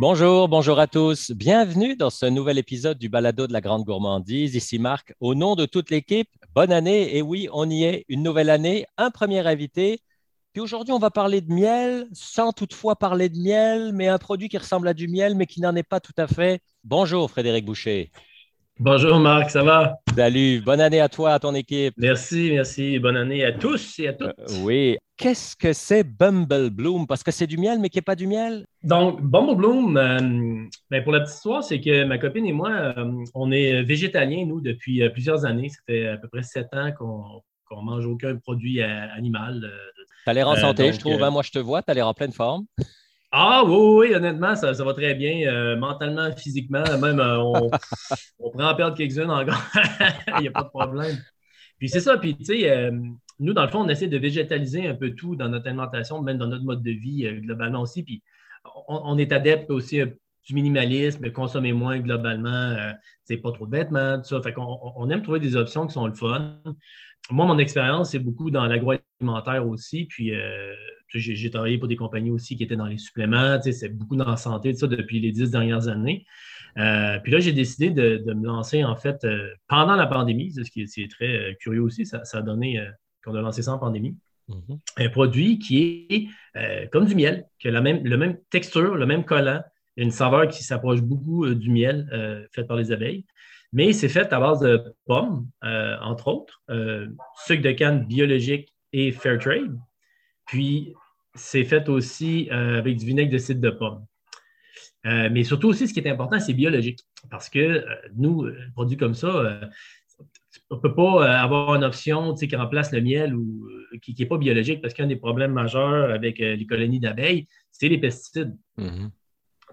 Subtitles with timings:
[0.00, 1.30] Bonjour, bonjour à tous.
[1.30, 4.54] Bienvenue dans ce nouvel épisode du Balado de la Grande Gourmandise.
[4.54, 5.12] Ici Marc.
[5.20, 7.18] Au nom de toute l'équipe, bonne année.
[7.18, 8.06] Et oui, on y est.
[8.08, 10.00] Une nouvelle année, un premier invité.
[10.54, 14.48] Puis aujourd'hui, on va parler de miel, sans toutefois parler de miel, mais un produit
[14.48, 16.62] qui ressemble à du miel, mais qui n'en est pas tout à fait.
[16.82, 18.10] Bonjour, Frédéric Boucher.
[18.82, 19.98] Bonjour Marc, ça va?
[20.16, 21.92] Salut, bonne année à toi, à ton équipe.
[21.98, 22.98] Merci, merci.
[22.98, 24.28] Bonne année à tous et à toutes.
[24.28, 24.96] Euh, oui.
[25.18, 27.06] Qu'est-ce que c'est Bumble Bloom?
[27.06, 28.64] Parce que c'est du miel, mais qui n'est pas du miel?
[28.82, 30.18] Donc, Bumble Bloom, euh,
[30.90, 34.46] ben, pour la petite histoire, c'est que ma copine et moi, euh, on est végétaliens,
[34.46, 35.68] nous, depuis plusieurs années.
[35.68, 39.70] Ça fait à peu près sept ans qu'on ne mange aucun produit animal.
[40.24, 41.22] Tu as l'air en santé, je trouve.
[41.22, 41.30] Hein?
[41.30, 42.64] Moi, je te vois, tu as l'air en pleine forme.
[43.32, 47.70] Ah oui, oui, honnêtement, ça, va très bien, euh, mentalement, physiquement, même euh, on,
[48.40, 49.62] on prend en perdre quelques-unes encore,
[50.38, 51.16] il n'y a pas de problème.
[51.78, 52.90] Puis c'est ça, puis tu sais, euh,
[53.38, 56.38] nous, dans le fond, on essaie de végétaliser un peu tout dans notre alimentation, même
[56.38, 58.20] dans notre mode de vie globalement aussi, puis
[58.88, 62.76] on, est adepte aussi du minimalisme, consommer moins globalement,
[63.24, 65.94] c'est pas trop de vêtements, tout ça, fait qu'on on aime trouver des options qui
[65.94, 66.60] sont le fun.
[67.30, 70.34] Moi, mon expérience, c'est beaucoup dans l'agroalimentaire aussi, puis
[71.18, 73.60] j'ai travaillé pour des compagnies aussi qui étaient dans les suppléments.
[73.62, 76.24] C'est beaucoup dans la santé, ça, depuis les dix dernières années.
[76.78, 80.70] Euh, puis là, j'ai décidé de, me lancer, en fait, euh, pendant la pandémie, ce
[80.70, 82.80] qui est, très euh, curieux aussi, ça, a donné
[83.24, 84.16] qu'on a lancé ça en pandémie.
[84.48, 84.78] Mm-hmm.
[84.98, 89.06] Un produit qui est comme du miel, qui a la même, le même texture, le
[89.06, 89.62] même collant,
[89.96, 93.24] une saveur qui s'approche beaucoup du miel fait par les abeilles.
[93.72, 96.62] Mais c'est fait à base de pommes, entre autres,
[97.46, 99.78] sucre de canne biologique et fair trade.
[100.46, 100.94] Puis,
[101.34, 104.04] c'est fait aussi euh, avec du vinaigre de cidre de pomme.
[105.06, 107.00] Euh, mais surtout aussi, ce qui est important, c'est biologique.
[107.30, 107.84] Parce que euh,
[108.16, 109.60] nous, un produit comme ça,
[110.68, 113.68] on ne peut pas avoir une option qui remplace le miel ou
[114.02, 117.98] qui n'est pas biologique parce qu'un des problèmes majeurs avec les colonies d'abeilles, c'est les
[117.98, 118.56] pesticides.
[118.78, 119.10] Mm-hmm.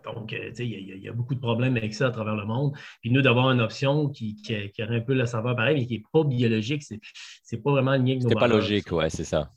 [0.05, 2.73] Donc, il y, a beaucoup de problèmes avec ça à travers le monde.
[3.02, 5.98] Puis nous, d'avoir une option qui, qui, aurait un peu la saveur pareil, mais qui
[5.98, 6.99] n'est pas biologique, c'est
[7.52, 9.52] n'est pas vraiment lié avec nos C'est pas logique, ouais, c'est ça.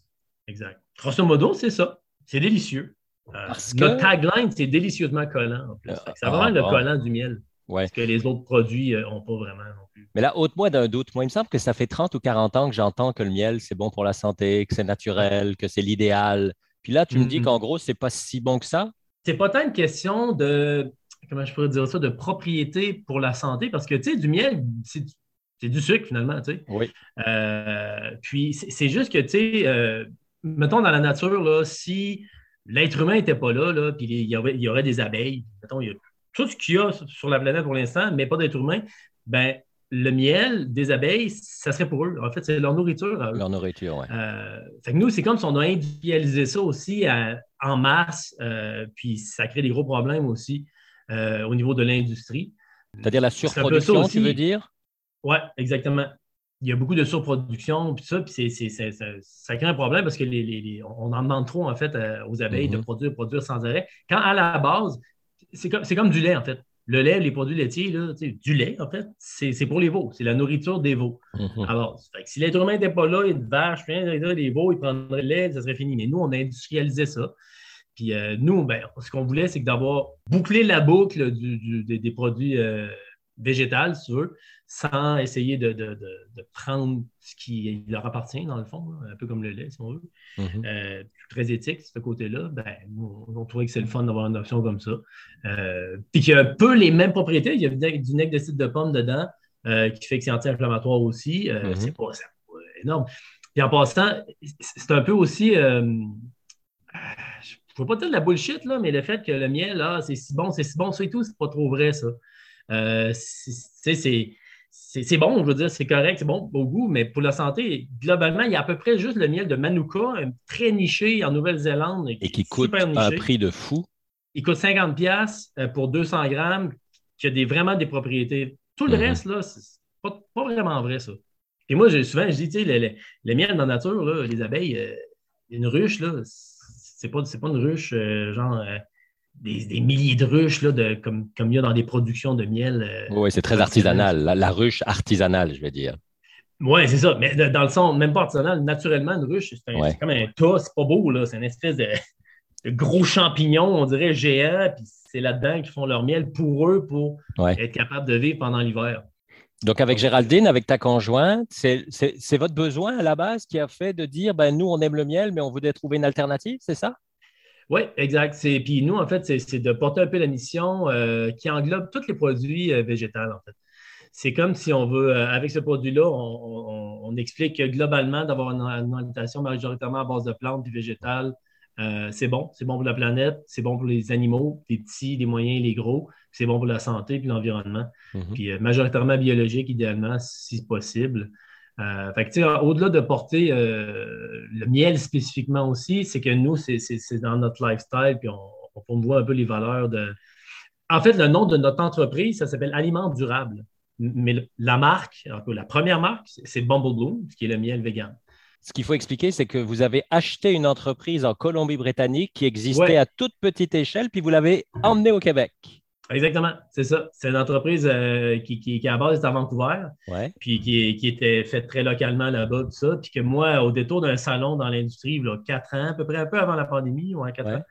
[0.50, 0.80] Exact.
[0.98, 2.00] Grosso modo, c'est ça.
[2.26, 2.96] C'est délicieux.
[3.34, 5.92] Euh, notre tagline, c'est délicieusement collant en plus.
[5.92, 7.40] ça ah, vraiment le collant du miel.
[7.68, 7.86] Ouais.
[7.86, 10.08] Ce que les autres produits n'ont euh, pas vraiment non plus.
[10.16, 11.14] Mais là, ôte-moi d'un doute.
[11.14, 13.30] Moi, il me semble que ça fait 30 ou 40 ans que j'entends que le
[13.30, 16.52] miel, c'est bon pour la santé, que c'est naturel, que c'est l'idéal.
[16.82, 18.90] Puis là, tu me dis qu'en gros, c'est pas si bon que ça?
[19.24, 20.92] C'est pas tant une question de,
[21.28, 24.26] comment je pourrais dire ça, de propriété pour la santé, parce que, tu sais, du
[24.26, 26.64] miel, c'est du sucre finalement, tu sais.
[26.68, 26.90] Oui.
[27.28, 30.06] Euh, puis c'est juste que, tu sais,
[30.42, 32.26] mettons, dans la nature, là, si
[32.66, 35.44] l'être humain n'était pas là, là puis il y, aurait, il y aurait des abeilles,
[35.62, 35.94] mettons, il y a
[36.32, 38.82] tout ce qu'il y a sur la planète pour l'instant, mais pas d'être humain,
[39.26, 39.56] ben
[39.90, 42.16] le miel des abeilles, ça serait pour eux.
[42.22, 43.32] En fait, c'est leur nourriture.
[43.32, 44.06] Leur nourriture, oui.
[44.12, 47.06] Euh, fait que nous, c'est comme si on a industrialisé ça aussi
[47.60, 50.64] en masse, euh, puis ça crée des gros problèmes aussi
[51.10, 52.52] euh, au niveau de l'industrie.
[52.96, 54.72] C'est-à-dire la surproduction, tu veux dire?
[55.24, 56.06] Oui, exactement
[56.62, 58.32] il y a beaucoup de surproduction, puis ça, puis
[59.22, 62.42] ça crée un problème parce que les, on en demande trop, en fait, euh, aux
[62.42, 62.82] abeilles de mm-hmm.
[62.82, 63.88] produire, produire sans arrêt.
[64.08, 65.00] Quand à la base,
[65.52, 66.60] c'est comme, comme du lait, en fait.
[66.86, 70.10] Le lait, les produits laitiers, là, du lait, en fait, c'est pour les veaux.
[70.12, 71.20] C'est la nourriture des veaux.
[71.34, 71.66] Mm-hmm.
[71.68, 75.52] Alors, si l'être humain n'était pas là, une vache, des veaux, ils prendraient le lait,
[75.52, 75.96] ça serait fini.
[75.96, 77.32] Mais nous, on a industrialisé ça.
[77.94, 82.88] Puis euh, nous, ben, ce qu'on voulait, c'est d'avoir bouclé la boucle des, produits euh,
[83.40, 84.36] végétales, si tu veux,
[84.72, 85.98] sans essayer de,
[86.52, 89.94] prendre ce qui leur appartient, dans le fond, un peu comme le lait, si on
[89.94, 90.02] veut.
[90.38, 90.64] Mm-hmm.
[90.64, 92.48] Euh, très éthique, ce côté-là.
[92.52, 94.92] Ben, on, trouvait que c'est le fun d'avoir une option comme ça.
[95.44, 97.54] Euh, puis qu'il y a un peu les mêmes propriétés.
[97.54, 99.26] Il y a du nec de cidre de pomme dedans,
[99.66, 101.48] euh, qui fait que c'est anti-inflammatoire aussi.
[101.48, 101.74] Mm-hmm.
[101.74, 102.12] C'est pas,
[102.84, 103.06] énorme.
[103.52, 104.22] Puis en passant,
[104.60, 105.54] c'est un peu aussi.
[105.54, 106.06] je ne
[107.76, 110.14] veux pas dire de la bullshit, là, mais le fait que le miel, là, c'est
[110.14, 112.06] si bon, c'est si bon, ça et tout, c'est pas trop vrai, ça.
[112.70, 114.34] C'est
[114.92, 117.88] c'est bon, je veux dire, c'est correct, c'est bon au goût, mais pour la santé,
[118.00, 120.14] globalement, il y a à peu près juste le miel de Manuka,
[120.48, 122.10] très niché en Nouvelle-Zélande.
[122.20, 123.84] Et qui coûte un prix de fou.
[124.34, 126.72] Il coûte 50$ euh, pour 200 grammes,
[127.18, 128.58] qui a des, vraiment des propriétés.
[128.76, 129.00] Tout le mhm.
[129.00, 131.12] reste, là, c'est pas, vraiment vrai, ça.
[131.68, 134.94] Et moi, souvent, je dis, tu sais, le, miel dans la nature, les abeilles, euh,
[135.50, 138.64] une ruche, là, c'est pas, pas une ruche euh, genre
[139.40, 142.44] des, milliers de ruches, là, de, comme, comme il y a dans des productions de
[142.44, 142.86] miel.
[142.88, 145.96] Euh, oui, c'est très artisanal, la, ruche artisanale, je vais dire.
[146.60, 147.16] Oui, c'est ça.
[147.18, 150.74] Mais dans le sens, même pas artisanal, naturellement, une ruche, c'est comme un tas, c'est
[150.74, 151.24] pas beau, là.
[151.24, 151.86] C'est une espèce de,
[152.66, 157.18] gros champignon, on dirait géant, puis c'est là-dedans qu'ils font leur miel pour eux, pour
[157.38, 159.02] être capables de vivre pendant l'hiver.
[159.62, 163.94] Donc, avec Géraldine, avec ta conjointe, c'est votre besoin à la base qui a fait
[163.94, 166.74] de dire ben, nous, on aime le miel, mais on voudrait trouver une alternative, c'est
[166.74, 166.94] ça?
[167.70, 168.36] Oui, exact.
[168.40, 172.06] Puis nous, en fait, c'est de porter un peu la mission euh, qui englobe tous
[172.08, 173.54] les produits euh, végétaux, en fait.
[174.12, 178.60] C'est comme si on veut, euh, avec ce produit-là, on, explique que globalement, d'avoir une,
[178.62, 181.32] alimentation majoritairement à base de plantes et végétales,
[182.12, 182.50] c'est bon.
[182.52, 185.74] C'est bon pour la planète, c'est bon pour les animaux, les petits, les moyens, les
[185.74, 186.08] gros.
[186.30, 187.86] C'est bon pour la santé et l'environnement.
[188.14, 188.32] Mm-hmm.
[188.34, 191.30] Puis majoritairement biologique, idéalement, si possible.
[191.80, 196.78] Euh, au-delà de porter euh, le miel spécifiquement aussi, c'est que nous, c'est
[197.20, 198.38] dans notre lifestyle, puis on,
[198.88, 200.12] on, voit un peu les valeurs de.
[200.90, 203.64] En fait, le nom de notre entreprise, ça s'appelle Aliments Durables.
[203.98, 208.16] Mais la marque, la première marque, c'est Bumble Bloom, qui est le miel vegan.
[208.62, 212.96] Ce qu'il faut expliquer, c'est que vous avez acheté une entreprise en Colombie-Britannique qui existait
[212.96, 215.79] à toute petite échelle, puis vous l'avez emmenée au Québec.
[216.10, 217.08] Exactement, c'est ça.
[217.12, 219.86] C'est une entreprise euh, qui, qui, qui, à base est à Vancouver,
[220.40, 222.96] puis qui, qui, était faite très localement là-bas, tout ça.
[223.00, 226.26] Puis que moi, au détour d'un salon dans l'industrie, quatre ans, à peu près un
[226.26, 227.62] peu avant la pandémie, ouais, quatre ans,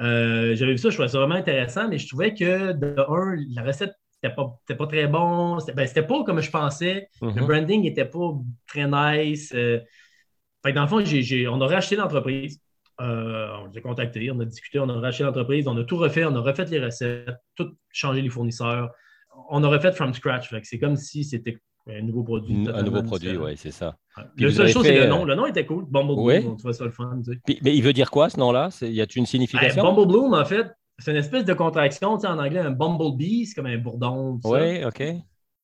[0.00, 3.36] euh, j'avais vu ça, je trouvais ça vraiment intéressant, mais je trouvais que de un,
[3.54, 5.60] la recette n'était pas, pas, très bon.
[5.60, 7.08] C'était ben, pas comme je pensais.
[7.22, 7.46] Le mm-hmm.
[7.46, 8.32] branding n'était pas
[8.66, 9.52] très nice.
[9.54, 9.78] Euh.
[10.64, 11.04] fait que dans le fond,
[11.52, 12.60] on aurait acheté l'entreprise.
[13.00, 15.96] Euh, on les a contactés, on a discuté, on a racheté l'entreprise, on a tout
[15.96, 18.90] refait, on a refait les recettes, tout changé les fournisseurs.
[19.50, 20.52] On a refait from scratch.
[20.64, 21.58] C'est comme si c'était
[21.88, 22.66] un nouveau produit.
[22.72, 23.96] Un nouveau produit, oui, c'est ça.
[24.36, 25.24] La seule chose, c'est le nom.
[25.24, 25.84] Le nom était cool.
[25.88, 27.20] Bumble Bloom, tu vois ça le fun.
[27.62, 28.70] mais il veut dire quoi, ce nom-là?
[28.82, 29.82] Y a-t-il une signification?
[29.82, 30.66] Bumble Bloom, en fait,
[30.98, 32.14] c'est une espèce de contraction.
[32.14, 34.40] en anglais, un bumblebee, c'est comme un bourdon.
[34.44, 35.02] Oui, OK.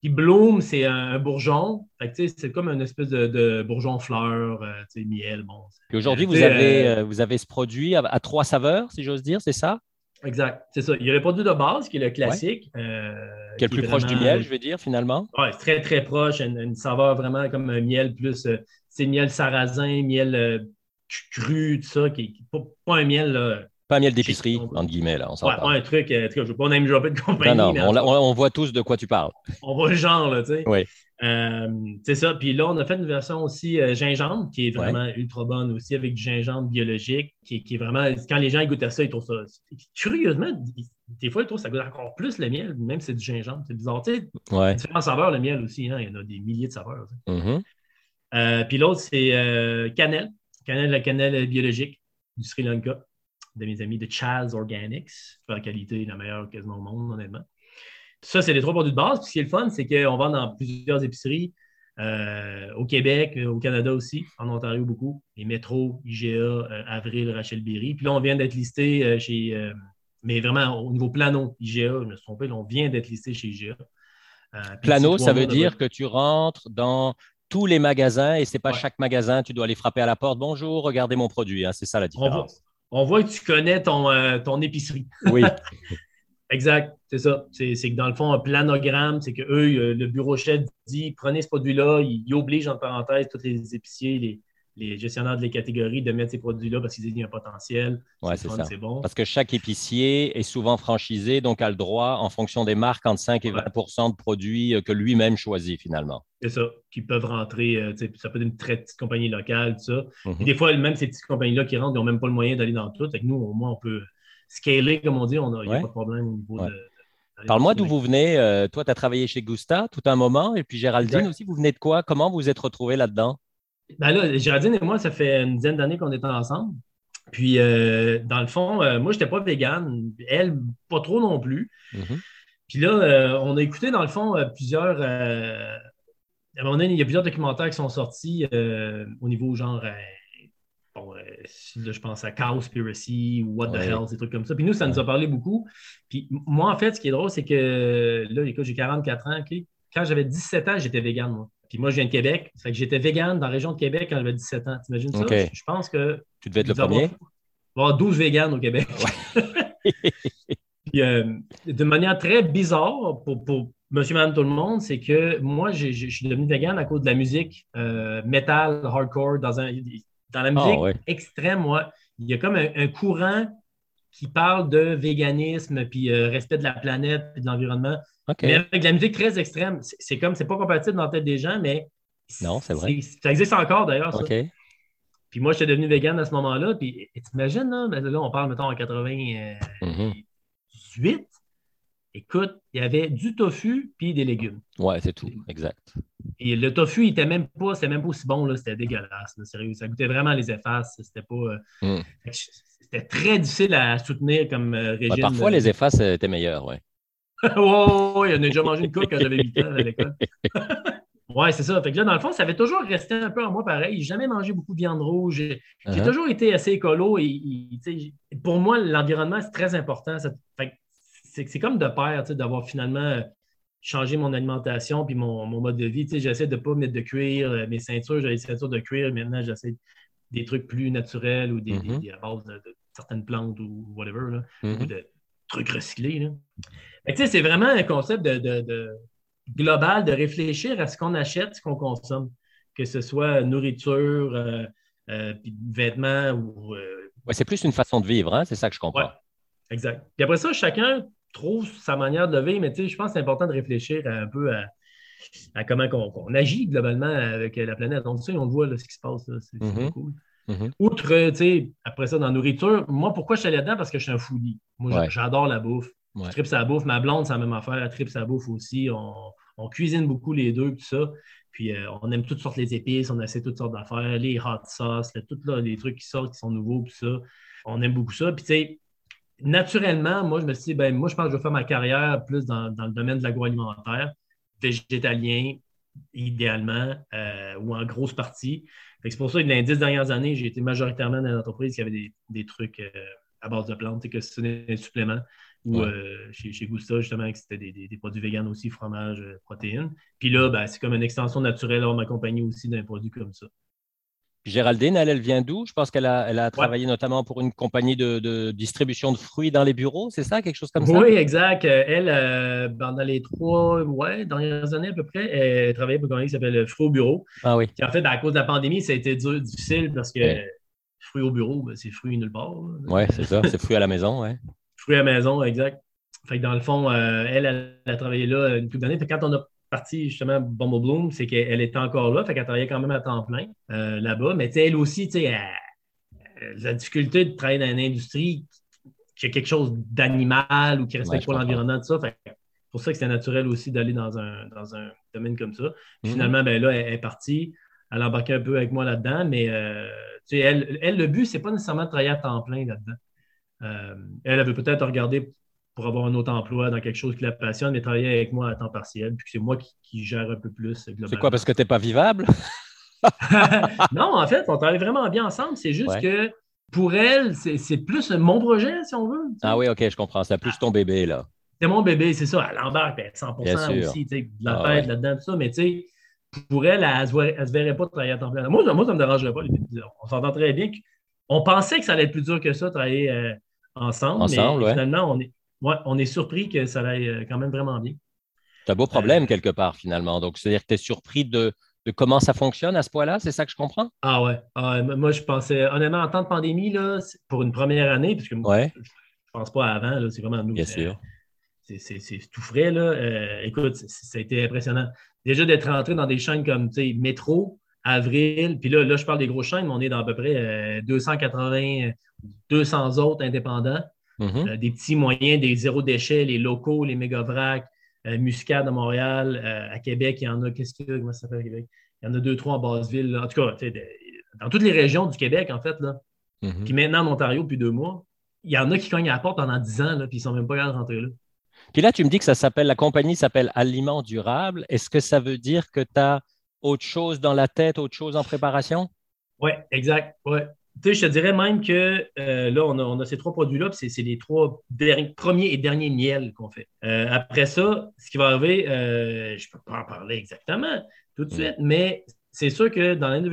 [0.05, 1.89] Puis bloom, c'est un, bourgeon.
[2.15, 5.45] c'est comme une espèce de, bourgeon fleur, euh, miel.
[5.45, 5.62] Bon.
[5.89, 9.23] Puis aujourd'hui, vous, avez, euh, euh, vous avez ce produit à, trois saveurs, si j'ose
[9.23, 9.79] dire, c'est ça?
[10.23, 10.93] Exact, c'est ça.
[11.01, 12.71] Il y a le produit de base qui est le classique.
[12.75, 15.27] qui est le plus proche du miel, je veux dire, finalement.
[15.39, 16.41] Oui, c'est très, très proche.
[16.41, 18.47] Une, saveur vraiment comme un miel plus.
[18.91, 20.69] c'est miel sarrasin, miel
[21.33, 25.47] cru, tout ça, qui n'est pas, un miel pas miel d'épicerie, entre guillemets, là, on
[25.47, 27.57] ouais, pas un truc, euh, je ne veux pas name dropper de compagnie.
[27.57, 29.31] Non, non, on, voit tous de quoi tu parles.
[29.63, 30.65] On voit le genre, là, tu sais.
[30.67, 30.85] Oui.
[31.23, 31.69] Euh,
[32.03, 32.35] c'est ça.
[32.35, 35.71] Puis là, on a fait une version aussi euh, gingembre, qui est vraiment ultra bonne
[35.73, 39.05] aussi, avec du gingembre biologique, qui, qui, est vraiment, quand les gens goûtent à ça,
[39.05, 39.35] ils trouvent ça.
[39.95, 40.65] Curieusement,
[41.21, 43.25] des fois, ils trouvent que ça goûte encore plus le miel, même si c'est du
[43.25, 43.65] gingembre.
[43.67, 44.03] C'est bizarre.
[44.03, 44.75] Tu sais, ouais.
[44.75, 47.07] différents saveurs, le miel aussi, hein, il y en a des milliers de saveurs.
[47.29, 48.67] Mm-hmm.
[48.67, 50.31] puis l'autre, c'est cannelle.
[50.67, 52.01] Cannelle, la cannelle biologique
[52.39, 52.99] du Sri Lanka
[53.56, 55.11] de mes amis de Chaz Organics.
[55.49, 57.43] La qualité la meilleure quasiment au monde, honnêtement.
[58.23, 59.21] Ça, c'est les trois produits de base.
[59.21, 61.53] Puis ce qui est le fun, c'est qu'on vend dans plusieurs épiceries.
[62.01, 67.62] Euh, au Québec, au Canada aussi, en Ontario beaucoup, les métros, IGA, euh, Avril, Rachel
[67.62, 67.95] Berry.
[67.95, 69.71] Puis là, on vient d'être listé euh, chez,
[70.25, 73.33] mais vraiment au niveau plano, IGA, je me suis trompé, là, on vient d'être listé
[73.33, 73.77] chez IGA.
[74.83, 77.15] plano, ça veut dire que tu rentres dans
[77.49, 80.17] tous les magasins et ce n'est pas chaque magasin, tu dois aller frapper à la
[80.17, 80.41] porte.
[80.41, 81.65] Bonjour, regardez mon produit.
[81.65, 85.07] Hein, c'est ça la différence on voit que tu connais ton, euh, ton épicerie.
[85.27, 85.43] Oui.
[86.51, 87.47] exact, c'est ça.
[87.53, 91.43] C'est que dans le fond, un planogramme, c'est que eux, le bureau chef dit prenez
[91.43, 94.41] ce produit-là, il, oblige en parenthèse tous les épiciers, les,
[94.76, 97.31] les gestionnaires des catégories de mettre ces produits-là parce qu'ils disent qu'il y a un
[97.31, 98.03] potentiel.
[98.23, 98.65] Oui, c'est ça.
[98.81, 99.00] Bon.
[99.00, 103.06] Parce que chaque épicier est souvent franchisé, donc a le droit, en fonction des marques,
[103.06, 106.25] entre 5 et 20% de produits euh, que lui-même choisit finalement.
[106.43, 109.85] C'est ça, qui peuvent rentrer, euh, ça peut être une très petite compagnie locale, tout
[109.85, 110.05] ça.
[110.26, 110.44] Et mhm.
[110.44, 112.73] des fois, même ces petites compagnies-là qui rentrent, ils n'ont même pas le moyen d'aller
[112.73, 113.09] dans tout.
[113.11, 114.02] Fait nous, au moins, on peut
[114.49, 116.73] scaler, comme on dit, il n'y a pas de problème au niveau de.
[117.47, 118.38] Parle-moi d'où vous venez.
[118.38, 121.54] Euh, toi, tu as travaillé chez Gusta tout un moment, et puis Géraldine aussi, vous
[121.54, 122.02] venez de quoi?
[122.02, 123.38] Comment vous vous êtes retrouvés là-dedans?
[123.99, 126.75] Ben là, Géraldine et moi, ça fait une dizaine d'années qu'on est ensemble.
[127.31, 130.12] Puis, euh, dans le fond, euh, moi, je n'étais pas végane.
[130.29, 131.71] Elle, pas trop non plus.
[131.93, 132.21] Mm-hmm.
[132.69, 135.00] Puis là, euh, on a écouté, dans le fond, plusieurs.
[135.00, 135.81] à
[136.59, 138.47] un moment donné, il y a plusieurs documentaires qui sont sortis
[139.21, 139.85] au niveau genre.
[140.95, 141.23] bon, là,
[141.75, 144.55] je pense à Cowspiracy ou What the Hell, ces trucs comme ça.
[144.55, 145.67] Puis nous, ça nous a parlé beaucoup.
[146.09, 149.45] Puis moi, en fait, ce qui est drôle, c'est que là, écoute, j'ai 44 ans.
[149.93, 151.50] Quand j'avais 17 ans, j'étais végane, moi.
[151.68, 152.52] Puis moi, je viens de Québec.
[152.56, 154.76] Ça fait que j'étais vegan dans la région de Québec quand j'avais 17 ans.
[154.85, 155.26] T'imagines ça?
[155.28, 156.23] Je, pense que.
[156.40, 157.11] Tu devais être le premier?
[157.76, 158.87] Avoir 12 véganes au Québec.
[159.85, 161.25] Puis, euh,
[161.66, 165.90] de manière très bizarre pour, pour monsieur, madame, tout le monde, c'est que moi, je
[165.90, 169.38] suis devenu vegan à cause de la musique euh, metal, hardcore.
[169.38, 169.73] Dans, un,
[170.30, 173.47] dans la musique ah, extrême, moi, il y a comme un, courant
[174.14, 177.99] qui parle de véganisme, puis euh, respect de la planète, puis de l'environnement.
[178.42, 181.37] Mais avec la musique très extrême, c'est comme, c'est pas compatible dans la tête des
[181.37, 181.88] gens, mais.
[182.40, 183.00] Non, c'est vrai.
[183.23, 184.23] Ça existe encore d'ailleurs.
[185.30, 186.75] Puis moi, j'étais devenu vegan à ce moment-là.
[186.75, 191.28] Puis t'imagines, là, ben, là, on parle, mettons, en 98.
[192.16, 194.61] Écoute, il y avait du tofu puis des légumes.
[194.78, 195.94] Ouais, c'est tout, exact.
[196.38, 199.75] Et le tofu, il était même pas, c'était même pas aussi bon, c'était dégueulasse, sérieux.
[199.75, 200.94] Ça goûtait vraiment les effaces.
[201.02, 201.35] C'était pas.
[201.35, 202.02] Euh, hmm.
[202.85, 205.21] C'était très difficile à soutenir comme euh, régime.
[205.21, 206.81] parfois, les effaces étaient meilleures, ouais.
[207.57, 210.14] oh, il en a déjà mangé une coupe quand j'avais 8 ans à l'école.
[211.35, 211.83] Oui, c'est ça.
[211.83, 213.97] Fait que là, dans le fond, ça avait toujours resté un peu en moi pareil.
[213.97, 215.37] J'ai jamais mangé beaucoup de viande rouge.
[215.37, 216.05] J'ai uh-huh.
[216.05, 217.19] toujours été assez écolo.
[217.19, 217.71] Et,
[218.45, 220.17] pour moi, l'environnement, c'est très important.
[221.25, 223.21] C'est comme de pair d'avoir finalement
[223.81, 226.07] changé mon alimentation puis mon, mode de vie.
[226.09, 227.50] J'essaie de ne pas mettre de cuir.
[227.50, 229.12] Euh, mes ceintures, j'avais des ceintures de cuir.
[229.12, 229.75] Maintenant, j'essaie
[230.35, 232.12] des trucs plus naturels ou des, mm-hmm.
[232.12, 234.87] à base de, certaines plantes ou whatever, ou mm-hmm.
[234.87, 235.07] de
[235.49, 236.31] trucs recyclés.
[237.14, 238.91] C'est vraiment un concept de
[239.50, 242.31] global de réfléchir à ce qu'on achète, ce qu'on consomme,
[242.75, 244.64] que ce soit nourriture, euh,
[245.11, 245.35] euh,
[245.73, 246.75] vêtements ou.
[246.75, 248.45] Euh, c'est plus une façon de vivre, hein?
[248.45, 249.11] c'est ça que je comprends.
[249.71, 250.07] exact.
[250.17, 253.47] Puis après ça, chacun trouve sa manière de vivre, mais je pense que c'est important
[253.47, 254.67] de réfléchir un peu à,
[255.66, 258.04] comment on, agit globalement avec la planète.
[258.04, 259.25] Donc, ça, on voit ce qui se passe.
[259.40, 259.90] C'est mm-hmm.
[259.90, 260.12] cool.
[260.49, 260.71] Mm-hmm.
[260.78, 263.76] Outre, tu sais, après ça, dans la nourriture, moi, pourquoi je suis allé là-dedans?
[263.76, 264.59] Parce que je suis un foodie.
[264.78, 265.88] Moi, j'adore la bouffe.
[266.16, 266.85] Je tripe sa bouffe.
[266.85, 267.75] Ma blonde, c'est la même affaire.
[267.75, 268.88] Elle tripe sa bouffe aussi.
[268.90, 271.11] On, cuisine beaucoup les deux, tout ça.
[271.52, 274.64] Puis euh, on aime toutes sortes les épices, on essaie toutes sortes d'affaires, les hot
[274.64, 277.21] sauce, tous les trucs qui sortent, qui sont nouveaux, tout ça.
[277.64, 278.33] On aime beaucoup ça.
[278.33, 278.80] Puis tu sais,
[279.40, 281.64] naturellement, moi, je me suis dit, ben, moi, je pense que je vais faire ma
[281.64, 284.12] carrière plus dans, le domaine de l'agroalimentaire,
[284.61, 285.56] végétalien,
[286.12, 288.64] idéalement, euh, ou en grosse partie.
[289.02, 291.75] C'est pour ça que dans les dix dernières années, j'ai été majoritairement dans des entreprises
[291.75, 292.90] qui avaient des, trucs euh,
[293.40, 295.20] à base de plantes, que ce sont des suppléments
[295.64, 299.92] ou euh, chez, chez, Gusta, justement, que c'était des, produits véganes aussi, fromage, protéines.
[300.18, 303.46] Puis là, ben, c'est comme une extension naturelle à m'accompagner aussi d'un produit comme ça.
[304.45, 305.65] Géraldine, elle, elle vient d'où?
[305.67, 309.51] Je pense qu'elle a, elle a travaillé notamment pour une compagnie de, distribution de fruits
[309.51, 310.43] dans les bureaux, c'est ça?
[310.43, 310.99] Quelque chose comme ça?
[310.99, 311.65] Oui, exact.
[311.65, 316.11] Elle, euh, pendant les trois ouais, dernières années à peu près, elle travaillait pour une
[316.11, 317.25] compagnie qui s'appelle Fruits au bureau.
[317.43, 317.67] Ah oui.
[317.83, 320.21] en fait, ben, à cause de la pandémie, ça a été dur, difficile parce que
[320.99, 322.55] fruits au bureau, ben, c'est fruits nulle part.
[322.87, 323.41] Oui, c'est ça.
[323.45, 324.31] C'est fruits à la maison, oui
[324.85, 325.83] fruits à la maison, exact.
[326.27, 328.99] Fait que dans le fond, euh, elle, elle, a travaillé là une couple d'années.
[328.99, 332.25] Quand on a parti justement Bombo Bloom, c'est qu'elle était encore là.
[332.25, 334.35] Fait qu'elle travaillait quand même à temps plein euh, là-bas.
[334.35, 335.37] Mais elle aussi, tu sais,
[336.59, 338.47] la difficulté de travailler dans une industrie
[339.16, 341.99] qui a quelque chose d'animal ou qui respecte pas l'environnement, tout ça.
[341.99, 342.16] Fait
[342.71, 345.73] pour ça que c'est naturel aussi d'aller dans un, dans un domaine comme ça.
[346.02, 346.11] Mhm.
[346.11, 347.54] Finalement, ben là, elle, est partie.
[347.90, 349.88] Elle a embarqué un peu avec moi là-dedans, mais euh,
[350.33, 352.97] elle, elle, le but, c'est pas nécessairement de travailler à temps plein là-dedans.
[353.62, 355.33] Euh, elle avait peut-être regardé
[355.75, 358.50] pour avoir un autre emploi dans quelque chose qui la passionne, mais travailler avec moi
[358.50, 361.52] à temps partiel, puis c'est moi qui, gère un peu plus C'est quoi, parce que
[361.52, 362.26] tu n'es pas vivable?
[363.93, 365.57] non, en fait, on travaille vraiment bien ensemble.
[365.57, 366.31] C'est juste que
[366.73, 369.25] pour elle, c'est plus mon projet, si on veut.
[369.43, 370.25] Ah oui, OK, je comprends.
[370.25, 371.26] C'est plus ton bébé, là.
[371.61, 372.49] C'est mon bébé, c'est ça.
[372.50, 375.37] Elle embarque 100% aussi, de la ah, là-dedans, tout ça.
[375.37, 375.87] Mais tu sais,
[376.49, 377.07] pour elle, elle ne
[377.47, 378.49] se, verrait pas travailler à temps plein.
[378.49, 379.40] Moi, moi ça ne me dérangerait pas.
[380.02, 380.71] On s'entend très bien.
[381.28, 383.33] On pensait que ça allait être plus dur que ça, travailler euh,
[383.76, 384.25] ensemble.
[384.31, 385.33] mais finalement, on est,
[385.85, 387.94] on est surpris que ça aille euh, quand même vraiment bien.
[388.64, 390.21] C'est un beau problème euh, quelque part, finalement.
[390.21, 391.52] Donc, c'est-à-dire que tu es surpris de,
[391.94, 393.90] comment ça fonctionne à ce point-là, c'est ça que je comprends?
[394.02, 394.40] Ah ouais.
[394.54, 398.28] Ah, moi, je pensais, honnêtement, en temps de pandémie, là, pour une première année, parce
[398.28, 398.83] que moi, je ne
[399.33, 400.54] pense pas avant, c'est vraiment nous.
[400.54, 400.99] Bien sûr.
[401.62, 402.71] C'est tout frais.
[402.71, 402.83] Là.
[402.83, 404.88] Euh, écoute, ça a été impressionnant.
[405.25, 409.26] Déjà d'être rentré dans des chaînes comme Métro, Avril, puis là, là, je parle des
[409.26, 411.92] grosses chaînes, mais on est dans à peu près 280,
[412.50, 413.83] 200 autres indépendants.
[414.18, 414.49] Mm-hmm.
[414.49, 417.66] Euh, des petits moyens, des zéro déchets, les locaux, les méga vracs,
[418.06, 421.21] euh, Muscade à Montréal, euh, à Québec, il y en a, qu'est-ce que comment ça
[421.21, 421.66] s'appelle à Québec?
[422.02, 423.16] Il y en a deux, trois en Basseville.
[423.16, 423.56] En tout cas,
[424.40, 426.00] dans toutes les régions du Québec, en fait, là.
[426.42, 426.64] Mm-hmm.
[426.64, 428.04] Puis maintenant en Ontario, depuis deux mois,
[428.42, 430.21] il y en a qui cognent à la porte pendant dix ans, là, puis ils
[430.21, 431.09] ne sont même pas capables de rentrer là.
[431.73, 434.66] Puis là, tu me dis que ça s'appelle, la compagnie s'appelle Aliments Durables.
[434.68, 436.21] Est-ce que ça veut dire que tu as
[436.61, 438.90] autre chose dans la tête, autre chose en préparation?
[439.38, 440.16] Oui, exact.
[440.26, 440.47] Ouais
[440.83, 444.62] je te dirais même que euh, là, on a, ces trois produits-là, c'est les trois
[445.16, 446.69] premiers et derniers miels qu'on fait.
[446.85, 450.83] Euh, après ça, ce qui va arriver, euh, je ne peux pas en parler exactement
[451.16, 451.37] tout de mm.
[451.37, 453.28] suite, mais c'est sûr que dans l'année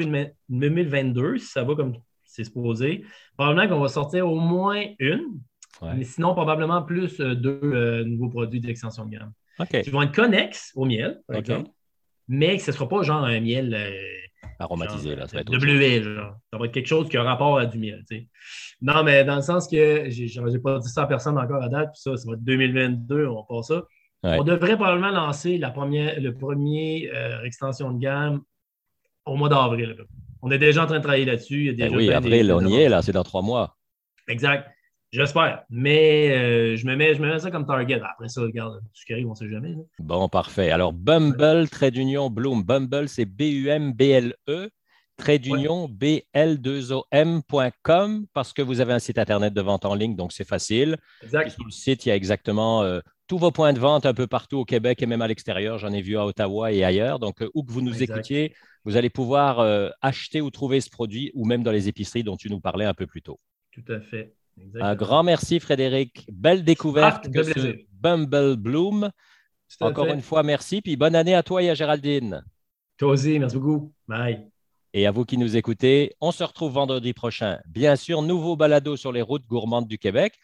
[0.50, 3.04] 2022, si ça va comme c'est supposé,
[3.36, 5.40] probablement qu'on va sortir au moins une,
[5.82, 9.34] mais sinon probablement plus deux nouveaux produits d'extension de gamme.
[9.84, 11.22] Qui vont être connexes au miel,
[12.28, 13.76] mais que ce ne sera pas genre un miel
[14.60, 15.16] aromatisé.
[15.16, 16.36] Là, ça va être genre.
[16.52, 18.04] Ça va être quelque chose qui a rapport à du miel.
[18.82, 21.92] Non, mais dans le sens que j'ai pas dit ça à personne encore à date,
[21.94, 23.84] puis ça, ça va être 2022, on passe ça.
[24.24, 28.42] On devrait probablement lancer la première, le premier euh, extension de gamme
[29.26, 29.96] au mois d'avril.
[30.44, 31.74] On est déjà en train de travailler là-dessus.
[31.74, 33.78] Ben oui, avril, on y est, là, c'est dans trois mois.
[34.28, 34.70] Exact.
[35.12, 35.64] J'espère.
[35.70, 38.00] Mais euh, je, me mets, je me mets ça comme target.
[38.02, 39.76] Après ça, regarde, ce qui arrive, on ne sait jamais.
[40.00, 40.72] Bon, parfait.
[40.72, 42.64] Alors, Bumble, trait d'union, Bloom.
[42.64, 44.70] Bumble, c'est B-U-M-B-L-E,
[45.18, 50.32] trait d'union, B-L-2-O-M.com, parce que vous avez un site Internet de vente en ligne, donc
[50.32, 50.96] c'est facile.
[51.24, 51.50] Exact.
[51.50, 54.28] sur le site, il y a exactement euh, tous vos points de vente un peu
[54.28, 55.78] partout au Québec et même à l'extérieur.
[55.78, 57.20] J'en ai vu à Ottawa et ailleurs.
[57.20, 59.60] Donc, euh, où que vous nous écoutiez, vous allez pouvoir
[60.02, 62.94] acheter ou trouver ce produit ou même dans les épiceries dont tu nous parlais un
[62.94, 63.42] peu plus tôt.
[63.72, 64.34] Tout à fait.
[64.80, 66.26] Un grand merci, Frédéric.
[66.32, 69.10] Belle découverte ah, ce Bumble Bloom.
[69.80, 70.82] Encore une fois, merci.
[70.82, 72.44] Puis bonne année à toi et à Géraldine.
[72.98, 73.94] Toi aussi, merci beaucoup.
[74.08, 74.48] Bye.
[74.94, 77.60] Et à vous qui nous écoutez, on se retrouve vendredi prochain.
[77.66, 80.38] Bien sûr, nouveau balado sur les routes gourmandes du Québec.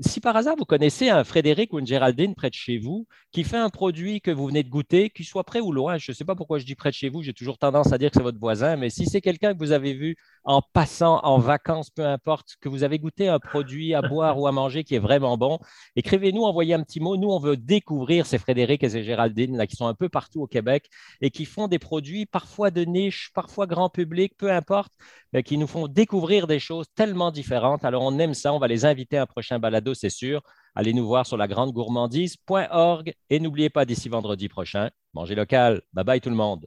[0.00, 3.44] Si par hasard vous connaissez un Frédéric ou une Géraldine près de chez vous qui
[3.44, 6.14] fait un produit que vous venez de goûter, qu'il soit près ou loin, je ne
[6.16, 8.16] sais pas pourquoi je dis près de chez vous, j'ai toujours tendance à dire que
[8.16, 11.90] c'est votre voisin, mais si c'est quelqu'un que vous avez vu en passant, en vacances,
[11.90, 14.98] peu importe, que vous avez goûté un produit à boire ou à manger qui est
[14.98, 15.60] vraiment bon,
[15.94, 17.16] écrivez-nous, envoyez un petit mot.
[17.16, 20.42] Nous, on veut découvrir ces Frédéric et ces Géraldine là, qui sont un peu partout
[20.42, 24.92] au Québec et qui font des produits parfois de niche, parfois grand public, peu importe,
[25.32, 27.84] mais qui nous font découvrir des choses tellement différentes.
[27.84, 28.52] Alors, on aime ça.
[28.52, 29.58] On va les inviter à un prochain
[29.92, 30.42] c'est sûr.
[30.74, 35.82] Allez nous voir sur lagrandegourmandise.org et n'oubliez pas d'ici vendredi prochain, mangez local.
[35.92, 36.66] Bye bye tout le monde.